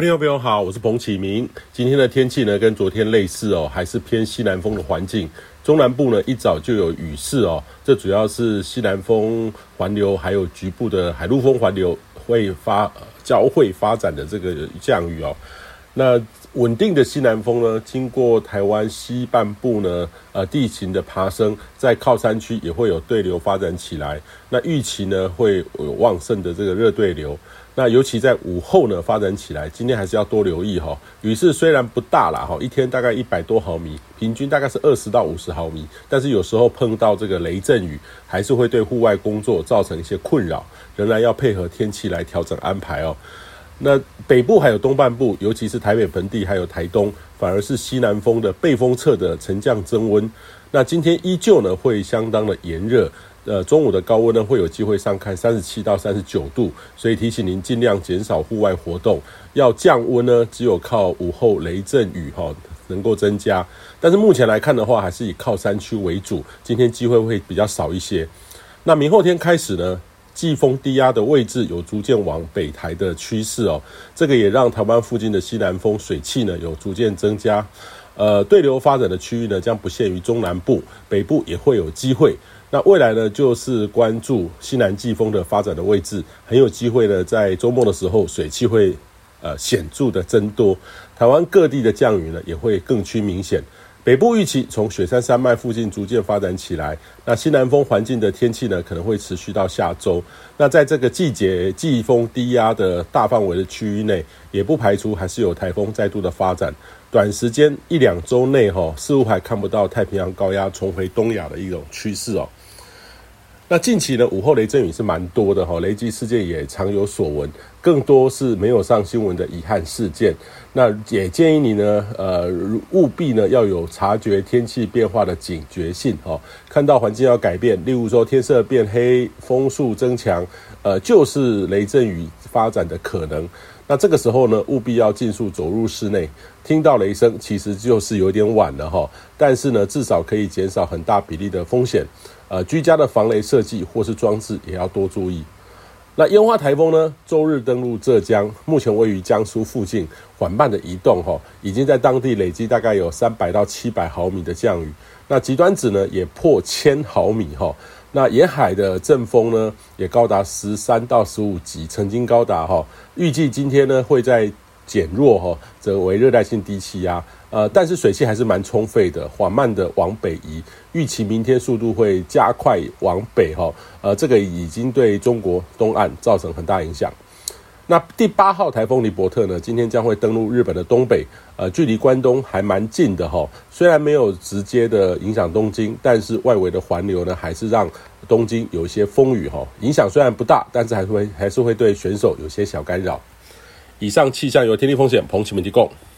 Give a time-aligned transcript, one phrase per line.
[0.00, 1.48] 各位朋友好，我是彭启明。
[1.72, 5.28] 今天的天气呢，跟昨天类似哦，还是偏西南风的环境。
[5.64, 12.88] 中南部呢，一早就有雨势哦，这主要是西南风环流，还有局部的海陆风环流会发
[13.24, 15.34] 交汇发展的这个降雨哦。
[15.98, 16.16] 那
[16.52, 24.20] 稳定的西南风呢，经过台湾西半部呢，呃，地形的爬升，在靠山区也会有对流发展起来。
[24.48, 27.36] 那预期呢，会有旺盛的这个热对流。
[27.74, 30.96] 那尤其在午后呢，发展起来，今天还是要多留意哈。
[31.22, 43.16] 雨势虽然不大啦，哈，一天大概一百多毫米，平均大概是二十到五十毫米，但是有时候碰到这个雷阵雨，还是会对户外工作造成一些困扰，仍然要配合天气来调整安排哦。
[43.78, 50.30] 那北部还有东半部，尤其是台北盆地还有台东，反而是西南风的背风侧的沉降增温。
[50.70, 53.10] 那今天依旧呢，会相当的炎热。
[53.44, 59.18] 呃，中午的高温呢，会有机会上看三十七到三十九度，所以提醒您尽量减少户外活动。
[59.54, 62.54] 要降温呢，只有靠午后雷阵雨哈
[62.88, 63.66] 能够增加。
[63.98, 68.28] 但是目前来看的话，还是以靠山区为主，今天机会会比较少一些。
[68.84, 69.98] 那明后天开始呢，
[70.38, 73.82] 季风低压的位置有逐渐往北抬的趋势哦，
[74.14, 77.66] 这个也让台湾附近的西南风水气呢有逐渐增加。
[78.14, 82.36] 呃，对流发展的区域呢，将不限于中南部，北部也会有机会。
[82.70, 88.94] 那未来呢，就是关注西南季风的发展的位置，很有机会呢，在周末的时候，水汽会
[89.40, 90.78] 呃显著的增多，
[91.16, 93.60] 台湾各地的降雨呢也会更趋明显。
[94.08, 100.24] 北部预期从雪山山脉附近逐渐发展起来，那西南风环境的天气呢可能会持续到下周。
[100.56, 106.74] 那在这个季节季风低压的大范围的区域内，也不排除还是有台风再度的发展。
[107.10, 112.48] 短时间一两周内哈，似乎还看不到太平洋高压重回东亚的一种趋势哦。
[113.68, 117.50] 那近期呢，午后雷阵雨是蛮多的哈，雷击事件也常有所闻，
[117.80, 120.34] 更多是没有上新闻的遗憾事件。
[120.72, 122.52] 那也建议你呢，呃，
[122.90, 130.46] 务必呢要有察觉天气变化的警觉性哈，看到环境要改变，例如说天色变黑、风速增强，
[130.82, 133.48] 呃，就是雷阵雨发展的可能。
[133.86, 136.28] 那这个时候呢，务必要尽速走入室内。
[136.62, 139.08] 听到雷声，其实就是有点晚了哈，
[139.38, 142.04] 但是呢，至少可以减少很大比例的风险。
[142.48, 145.42] 呃，居家的防雷设计或是装置也要多注意。
[146.18, 150.04] 那烟花台风呢，周日登陆浙江，目前位于江苏附近，
[150.36, 154.92] 缓慢的移动哈，已经在当地累积大概有三百到七百毫米的降雨。
[155.28, 157.72] 那极端值呢，也破千毫米哈。
[158.10, 162.84] 那沿海的阵风呢，也高达十三到十五级，曾经高达哈。
[163.14, 164.50] 预计今天呢，会在
[164.88, 167.22] 减弱哈，则为热带性低气压。
[167.50, 170.60] 呃，但是水汽还是蛮充沛的，缓慢的往北移，
[170.92, 173.72] 预期明天速度会加快往北哈。
[174.02, 177.12] 呃，这个已经对中国东岸造成很大影响。
[177.90, 183.48] 那第八号台风尼伯特呢，今天将会登陆日本的东北，呃，距离关东还蛮近的哈。
[183.70, 187.90] 虽然没有直接的影响东京，但是外围的环流呢，还是让
[188.28, 189.66] 东京有一些风雨哈。
[189.80, 193.18] 影响虽然不大，但是还会还是会对选手有些小干扰。
[194.00, 195.90] 以上气象由天地风险彭启明提供。